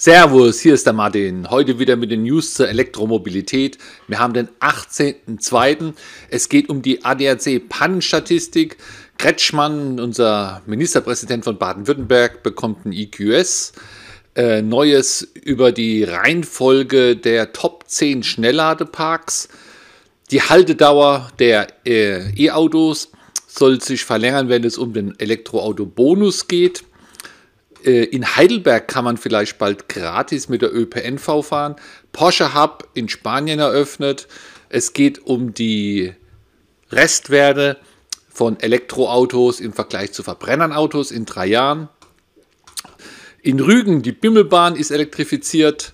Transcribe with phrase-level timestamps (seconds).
[0.00, 1.50] Servus, hier ist der Martin.
[1.50, 3.78] Heute wieder mit den News zur Elektromobilität.
[4.06, 5.92] Wir haben den 18.02.
[6.30, 8.76] Es geht um die ADAC Pannenstatistik.
[9.18, 13.72] Kretschmann, unser Ministerpräsident von Baden-Württemberg, bekommt ein EQS.
[14.36, 19.48] Äh, Neues über die Reihenfolge der Top 10 Schnellladeparks.
[20.30, 23.10] Die Haltedauer der äh, E-Autos
[23.48, 26.84] soll sich verlängern, wenn es um den Elektroauto-Bonus geht.
[27.84, 31.76] Äh, in Heidelberg kann man vielleicht bald gratis mit der ÖPNV fahren.
[32.12, 34.28] Porsche Hub in Spanien eröffnet.
[34.68, 36.12] Es geht um die
[36.90, 37.78] Restwerte
[38.28, 41.88] von Elektroautos im Vergleich zu Verbrennernautos in drei Jahren.
[43.42, 45.92] In Rügen, die Bimmelbahn ist elektrifiziert.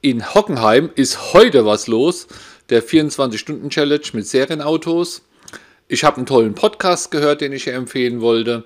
[0.00, 2.26] In Hockenheim ist heute was los.
[2.70, 5.22] Der 24-Stunden-Challenge mit Serienautos.
[5.88, 8.64] Ich habe einen tollen Podcast gehört, den ich hier empfehlen wollte.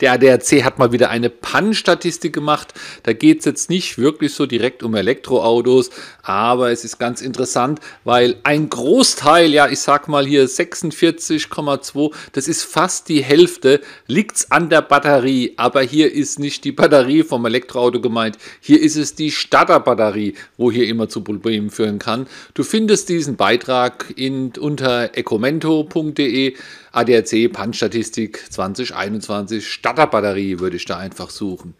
[0.00, 2.72] Der ADAC hat mal wieder eine Pannenstatistik gemacht.
[3.02, 5.90] Da geht es jetzt nicht wirklich so direkt um Elektroautos,
[6.22, 12.48] aber es ist ganz interessant, weil ein Großteil, ja, ich sag mal hier 46,2, das
[12.48, 15.54] ist fast die Hälfte, liegt es an der Batterie.
[15.56, 18.38] Aber hier ist nicht die Batterie vom Elektroauto gemeint.
[18.60, 22.26] Hier ist es die Starterbatterie, wo hier immer zu Problemen führen kann.
[22.54, 26.54] Du findest diesen Beitrag in, unter ecomento.de
[26.92, 31.74] ADAC Pannenstatistik 2021 Starterbatterie würde ich da einfach suchen.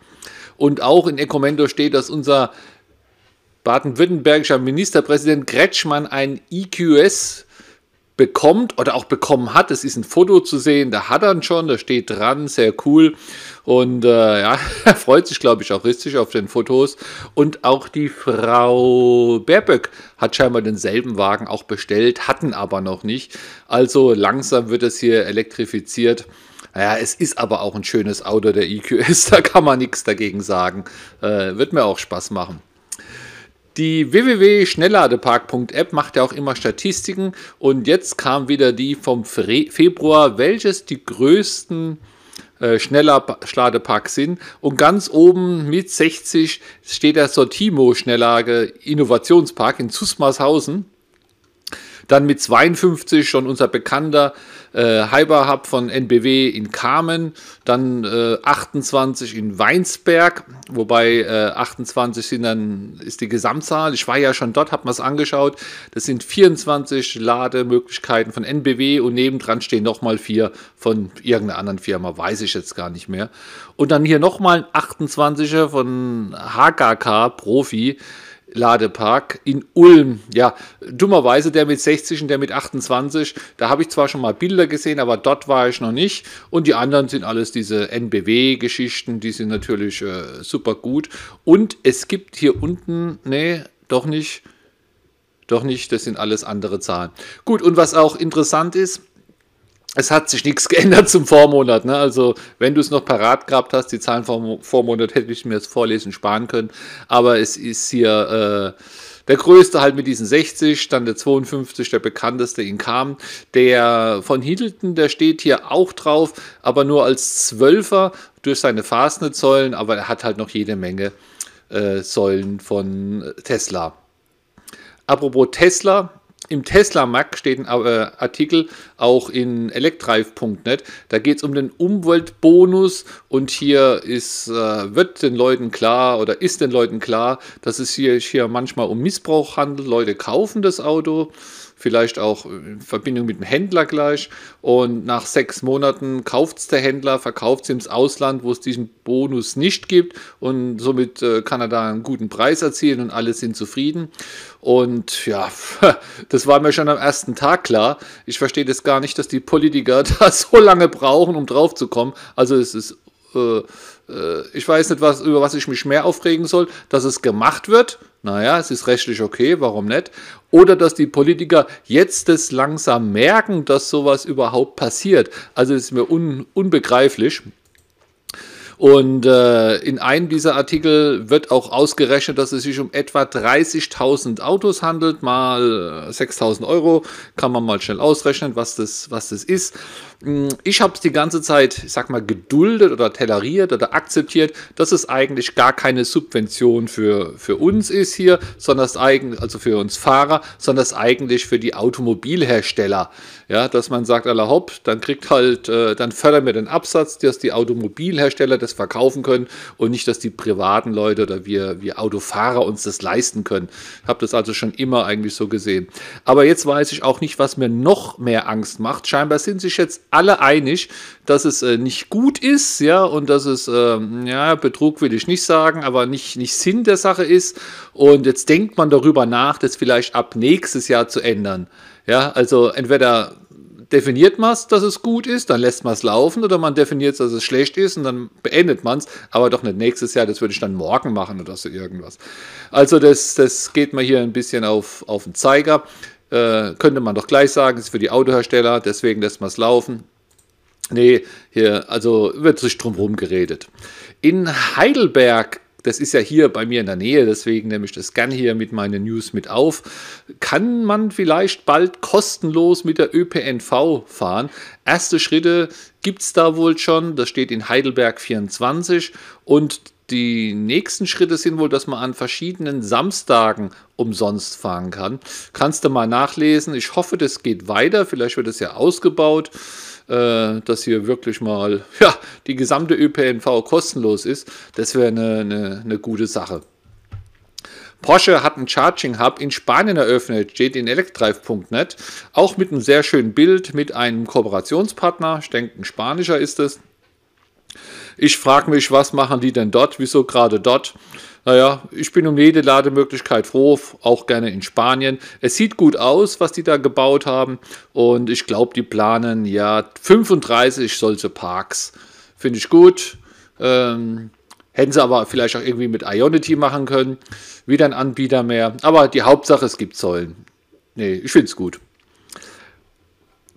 [0.57, 2.51] Und auch in Ecomendo steht, dass unser
[3.63, 7.47] baden-württembergischer Ministerpräsident Kretschmann ein EQS
[8.17, 9.71] bekommt oder auch bekommen hat.
[9.71, 12.75] Es ist ein Foto zu sehen, da hat er ihn schon, da steht dran, sehr
[12.85, 13.15] cool.
[13.65, 16.97] Und äh, ja, er freut sich, glaube ich, auch richtig auf den Fotos.
[17.35, 23.39] Und auch die Frau Baerböck hat scheinbar denselben Wagen auch bestellt, hatten aber noch nicht.
[23.69, 26.27] Also langsam wird es hier elektrifiziert.
[26.75, 30.41] Naja, es ist aber auch ein schönes Auto, der EQS, da kann man nichts dagegen
[30.41, 30.85] sagen.
[31.21, 32.61] Äh, wird mir auch Spaß machen.
[33.77, 40.85] Die www.schnellladepark.app macht ja auch immer Statistiken und jetzt kam wieder die vom Februar, welches
[40.85, 41.99] die größten
[42.59, 44.39] äh, Schnellladeparks sind.
[44.61, 50.85] Und ganz oben mit 60 steht der Sortimo Schnelllage Innovationspark in Zusmarshausen.
[52.11, 54.35] Dann mit 52 schon unser bekannter
[54.73, 57.35] äh, Hyper Hub von NBW in Kamen,
[57.65, 63.95] dann äh, 28 in Weinsberg, wobei äh, 28 sind dann, ist die Gesamtzahl.
[63.95, 65.57] Ich war ja schon dort, habe mir es angeschaut.
[65.93, 72.17] Das sind 24 Lademöglichkeiten von NBW und nebendran stehen nochmal vier von irgendeiner anderen Firma,
[72.17, 73.31] weiß ich jetzt gar nicht mehr.
[73.77, 77.99] Und dann hier nochmal ein 28er von HKK Profi.
[78.55, 80.21] Ladepark in Ulm.
[80.35, 83.35] Ja, dummerweise der mit 60 und der mit 28.
[83.57, 86.27] Da habe ich zwar schon mal Bilder gesehen, aber dort war ich noch nicht.
[86.51, 91.09] Und die anderen sind alles diese NBW-Geschichten, die sind natürlich äh, super gut.
[91.45, 94.43] Und es gibt hier unten, nee, doch nicht.
[95.47, 97.11] Doch nicht, das sind alles andere Zahlen.
[97.45, 99.03] Gut, und was auch interessant ist,
[99.97, 101.85] es hat sich nichts geändert zum Vormonat.
[101.85, 101.97] Ne?
[101.97, 105.55] Also, wenn du es noch parat gehabt hast, die Zahlen vom Vormonat, hätte ich mir
[105.55, 106.71] das Vorlesen sparen können.
[107.09, 108.83] Aber es ist hier äh,
[109.29, 113.17] der größte halt mit diesen 60, dann der 52, der bekannteste in Kam.
[113.55, 118.13] Der von Hiddleton, der steht hier auch drauf, aber nur als Zwölfer
[118.43, 121.13] durch seine Fastnet-Säulen, aber er hat halt noch jede Menge
[121.69, 123.95] äh, Säulen von Tesla.
[125.07, 126.20] Apropos Tesla,
[126.51, 130.83] im Tesla Mac steht ein äh, Artikel auch in electrive.net.
[131.09, 136.43] Da geht es um den Umweltbonus und hier ist, äh, wird den Leuten klar oder
[136.43, 139.89] ist den Leuten klar, dass es hier, hier manchmal um Missbrauch handelt.
[139.89, 141.31] Leute kaufen das Auto
[141.81, 144.29] vielleicht auch in Verbindung mit dem Händler gleich.
[144.61, 148.91] Und nach sechs Monaten kauft es der Händler, verkauft es ins Ausland, wo es diesen
[149.03, 150.19] Bonus nicht gibt.
[150.41, 154.09] Und somit äh, kann er da einen guten Preis erzielen und alle sind zufrieden.
[154.61, 155.51] Und ja,
[156.29, 157.99] das war mir schon am ersten Tag klar.
[158.27, 161.89] Ich verstehe das gar nicht, dass die Politiker da so lange brauchen, um drauf zu
[161.89, 162.13] kommen.
[162.37, 162.99] Also es ist
[163.35, 163.63] äh,
[164.11, 167.69] äh, ich weiß nicht, was, über was ich mich mehr aufregen soll, dass es gemacht
[167.69, 167.99] wird.
[168.23, 170.11] Naja, es ist rechtlich okay, warum nicht?
[170.51, 175.31] Oder dass die Politiker jetzt das langsam merken, dass sowas überhaupt passiert.
[175.55, 177.43] Also ist mir un, unbegreiflich.
[178.81, 184.41] Und äh, in einem dieser Artikel wird auch ausgerechnet, dass es sich um etwa 30.000
[184.41, 187.05] Autos handelt, mal 6.000 Euro.
[187.37, 189.75] Kann man mal schnell ausrechnen, was das, was das ist.
[190.23, 194.55] Hm, ich habe es die ganze Zeit, ich sag mal, geduldet oder toleriert oder akzeptiert,
[194.77, 199.59] dass es eigentlich gar keine Subvention für, für uns ist hier, sondern es eigentlich, also
[199.59, 203.11] für uns Fahrer, sondern es eigentlich für die Automobilhersteller
[203.49, 207.19] Ja, dass man sagt, aller hopp, dann kriegt halt, äh, dann fördern wir den Absatz,
[207.19, 209.47] dass die Automobilhersteller das verkaufen können
[209.77, 213.69] und nicht, dass die privaten Leute oder wir, wir Autofahrer uns das leisten können.
[214.03, 215.89] Ich habe das also schon immer eigentlich so gesehen.
[216.25, 219.09] Aber jetzt weiß ich auch nicht, was mir noch mehr Angst macht.
[219.09, 220.89] Scheinbar sind sich jetzt alle einig,
[221.27, 225.27] dass es äh, nicht gut ist, ja, und dass es, äh, ja, Betrug will ich
[225.27, 227.61] nicht sagen, aber nicht, nicht Sinn der Sache ist.
[227.93, 231.69] Und jetzt denkt man darüber nach, das vielleicht ab nächstes Jahr zu ändern.
[232.07, 233.37] Ja, also entweder
[233.93, 237.13] definiert man es, dass es gut ist, dann lässt man es laufen oder man definiert
[237.13, 240.27] es, dass es schlecht ist und dann beendet man es, aber doch nicht nächstes Jahr,
[240.27, 242.19] das würde ich dann morgen machen oder so irgendwas.
[242.71, 245.85] Also das, das geht mir hier ein bisschen auf, auf den Zeiger.
[246.31, 250.05] Äh, könnte man doch gleich sagen, ist für die Autohersteller, deswegen lässt man es laufen.
[250.91, 253.69] Nee, hier, also wird sich drum geredet.
[254.21, 258.15] In Heidelberg das ist ja hier bei mir in der Nähe, deswegen nehme ich das
[258.15, 259.83] gern hier mit meinen News mit auf.
[260.41, 264.51] Kann man vielleicht bald kostenlos mit der ÖPNV fahren?
[264.85, 265.69] Erste Schritte
[266.03, 269.13] gibt es da wohl schon, das steht in Heidelberg 24
[269.45, 275.21] und die nächsten Schritte sind wohl, dass man an verschiedenen Samstagen umsonst fahren kann.
[275.53, 276.75] Kannst du mal nachlesen.
[276.75, 278.05] Ich hoffe, das geht weiter.
[278.05, 279.51] Vielleicht wird es ja ausgebaut
[280.11, 282.15] äh, dass hier wirklich mal ja,
[282.47, 284.51] die gesamte ÖPNV kostenlos ist.
[284.75, 286.63] Das wäre eine, eine, eine gute Sache.
[288.03, 291.97] Porsche hat einen Charging Hub in Spanien eröffnet, steht in electrive.net.
[292.33, 295.41] Auch mit einem sehr schönen Bild mit einem Kooperationspartner.
[295.43, 296.81] Ich denke, ein spanischer ist es.
[298.17, 299.99] Ich frage mich, was machen die denn dort?
[299.99, 300.95] Wieso gerade dort?
[301.45, 305.19] Naja, ich bin um jede Lademöglichkeit froh, auch gerne in Spanien.
[305.41, 307.59] Es sieht gut aus, was die da gebaut haben.
[307.93, 311.93] Und ich glaube, die planen ja 35 solche Parks.
[312.37, 313.17] Finde ich gut.
[313.59, 314.31] Ähm,
[314.73, 317.19] hätten sie aber vielleicht auch irgendwie mit Ionity machen können.
[317.67, 318.77] Wieder ein Anbieter mehr.
[318.83, 320.37] Aber die Hauptsache, es gibt Säulen.
[320.95, 321.81] Nee, ich finde es gut.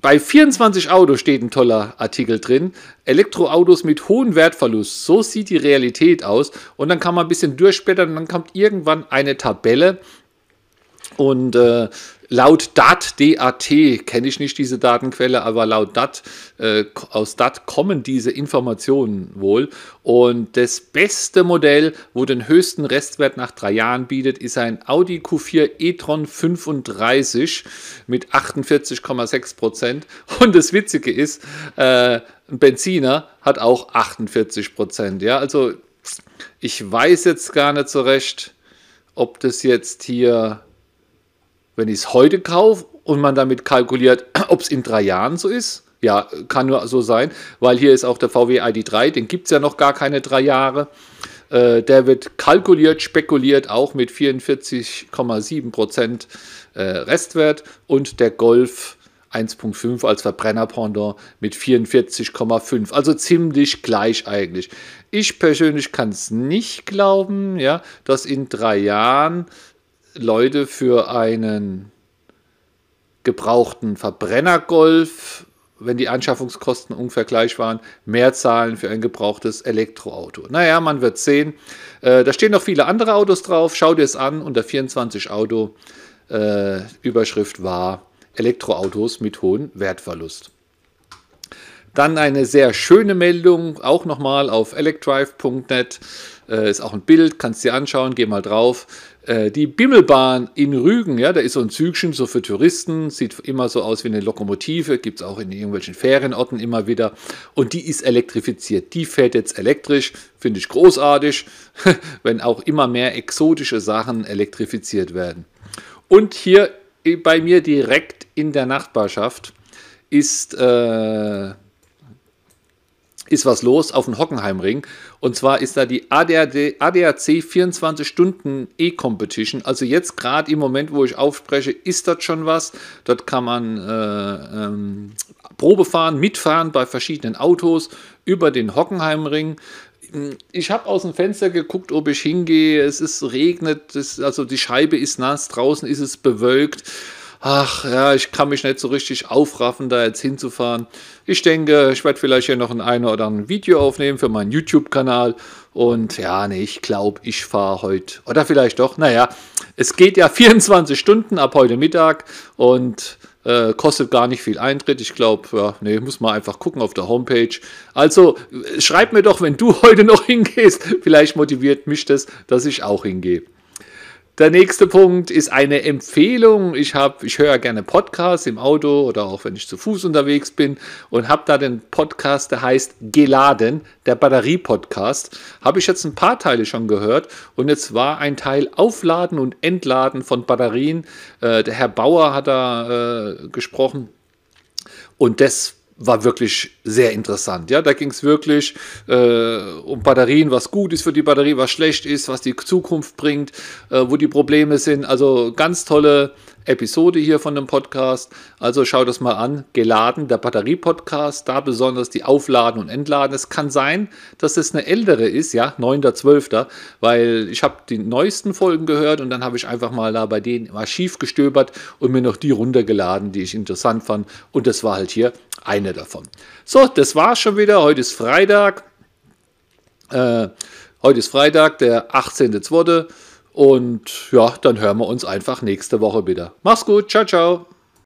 [0.04, 2.74] Bei 24 Autos steht ein toller Artikel drin.
[3.06, 5.06] Elektroautos mit hohem Wertverlust.
[5.06, 6.52] So sieht die Realität aus.
[6.76, 10.00] Und dann kann man ein bisschen durchspättern und dann kommt irgendwann eine Tabelle.
[11.16, 11.88] Und äh,
[12.34, 13.70] Laut DAT, DAT,
[14.08, 16.24] kenne ich nicht diese Datenquelle, aber laut DAT,
[16.58, 19.70] äh, aus DAT kommen diese Informationen wohl.
[20.02, 25.20] Und das beste Modell, wo den höchsten Restwert nach drei Jahren bietet, ist ein Audi
[25.20, 27.66] Q4 e-tron 35
[28.08, 30.08] mit 48,6 Prozent.
[30.40, 31.44] Und das Witzige ist,
[31.76, 32.16] äh,
[32.50, 35.22] ein Benziner hat auch 48 Prozent.
[35.22, 35.74] Ja, also
[36.60, 38.56] ich weiß jetzt gar nicht so recht,
[39.14, 40.64] ob das jetzt hier
[41.76, 45.50] wenn ich es heute kaufe und man damit kalkuliert, ob es in drei Jahren so
[45.50, 49.46] ist, ja, kann nur so sein, weil hier ist auch der VW ID3, den gibt
[49.46, 50.90] es ja noch gar keine drei Jahre.
[51.50, 56.28] Äh, der wird kalkuliert, spekuliert auch mit 44,7%
[56.74, 58.98] äh, Restwert und der Golf
[59.32, 62.92] 1.5 als Verbrenner-Pendant mit 44,5.
[62.92, 64.70] Also ziemlich gleich eigentlich.
[65.12, 69.46] Ich persönlich kann es nicht glauben, ja, dass in drei Jahren
[70.16, 71.92] Leute für einen
[73.24, 75.46] gebrauchten Verbrennergolf,
[75.80, 80.48] wenn die Anschaffungskosten ungefähr gleich waren, mehr zahlen für ein gebrauchtes Elektroauto.
[80.50, 81.54] Naja, man wird sehen.
[82.02, 83.76] Äh, da stehen noch viele andere Autos drauf.
[83.76, 84.42] Schau dir es an.
[84.42, 85.76] Unter 24 Auto
[86.30, 88.06] äh, Überschrift war
[88.36, 90.53] Elektroautos mit hohem Wertverlust.
[91.94, 96.00] Dann eine sehr schöne Meldung, auch nochmal auf electrive.net.
[96.50, 98.88] Äh, ist auch ein Bild, kannst dir anschauen, geh mal drauf.
[99.28, 103.40] Äh, die Bimmelbahn in Rügen, ja, da ist so ein Zügchen so für Touristen, sieht
[103.42, 107.14] immer so aus wie eine Lokomotive, gibt es auch in irgendwelchen Ferienorten immer wieder.
[107.54, 108.96] Und die ist elektrifiziert.
[108.96, 111.46] Die fährt jetzt elektrisch, finde ich großartig,
[112.24, 115.46] wenn auch immer mehr exotische Sachen elektrifiziert werden.
[116.08, 116.72] Und hier
[117.24, 119.54] bei mir direkt in der Nachbarschaft
[120.10, 121.54] ist äh,
[123.30, 124.86] ist was los auf dem Hockenheimring.
[125.20, 129.62] Und zwar ist da die ADAC, ADAC 24 Stunden E-Competition.
[129.64, 132.74] Also jetzt gerade im Moment, wo ich aufspreche, ist dort schon was.
[133.06, 135.12] Dort kann man äh, ähm,
[135.58, 137.90] Probe fahren, mitfahren bei verschiedenen Autos
[138.26, 139.56] über den Hockenheimring.
[140.52, 142.84] Ich habe aus dem Fenster geguckt, ob ich hingehe.
[142.84, 146.84] Es ist regnet, es, also die Scheibe ist nass, draußen ist es bewölkt
[147.46, 150.88] ach ja, ich kann mich nicht so richtig aufraffen, da jetzt hinzufahren.
[151.26, 154.52] Ich denke, ich werde vielleicht hier noch ein eine oder ein Video aufnehmen für meinen
[154.52, 155.36] YouTube-Kanal.
[155.74, 158.20] Und ja, nee, ich glaube, ich fahre heute.
[158.26, 158.98] Oder vielleicht doch.
[158.98, 159.28] Naja,
[159.76, 162.24] es geht ja 24 Stunden ab heute Mittag
[162.56, 165.02] und äh, kostet gar nicht viel Eintritt.
[165.02, 167.60] Ich glaube, ja, nee, muss man einfach gucken auf der Homepage.
[167.94, 168.38] Also
[168.80, 170.82] schreib mir doch, wenn du heute noch hingehst.
[171.02, 173.44] Vielleicht motiviert mich das, dass ich auch hingehe.
[174.40, 176.74] Der nächste Punkt ist eine Empfehlung.
[176.74, 180.50] Ich, hab, ich höre gerne Podcasts im Auto oder auch wenn ich zu Fuß unterwegs
[180.50, 180.80] bin
[181.12, 185.38] und habe da den Podcast, der heißt Geladen, der Batterie-Podcast.
[185.62, 189.56] Habe ich jetzt ein paar Teile schon gehört und jetzt war ein Teil Aufladen und
[189.62, 191.06] Entladen von Batterien.
[191.40, 194.10] Äh, der Herr Bauer hat da äh, gesprochen
[195.20, 197.70] und das war wirklich sehr interessant.
[197.72, 198.76] Ja, da ging es wirklich
[199.08, 203.18] äh, um Batterien, was gut ist für die Batterie, was schlecht ist, was die Zukunft
[203.18, 203.52] bringt,
[203.90, 205.06] äh, wo die Probleme sind.
[205.06, 206.34] Also ganz tolle
[206.66, 208.32] Episode hier von dem Podcast.
[208.60, 209.66] Also schau das mal an.
[209.74, 213.36] Geladen, der Batterie-Podcast, da besonders die Aufladen und Entladen.
[213.36, 216.68] Es kann sein, dass es eine ältere ist, ja, 9.12.,
[217.00, 220.40] weil ich habe die neuesten Folgen gehört und dann habe ich einfach mal da bei
[220.40, 224.28] denen im Archiv gestöbert und mir noch die runtergeladen, die ich interessant fand.
[224.52, 225.34] Und das war halt hier
[225.64, 226.24] eine davon.
[226.66, 227.82] So, das war's schon wieder.
[227.82, 228.84] Heute ist Freitag.
[230.12, 230.50] Äh,
[231.02, 233.08] heute ist Freitag, der 18.02.
[233.54, 236.54] Und ja, dann hören wir uns einfach nächste Woche wieder.
[236.64, 237.73] Mach's gut, ciao, ciao.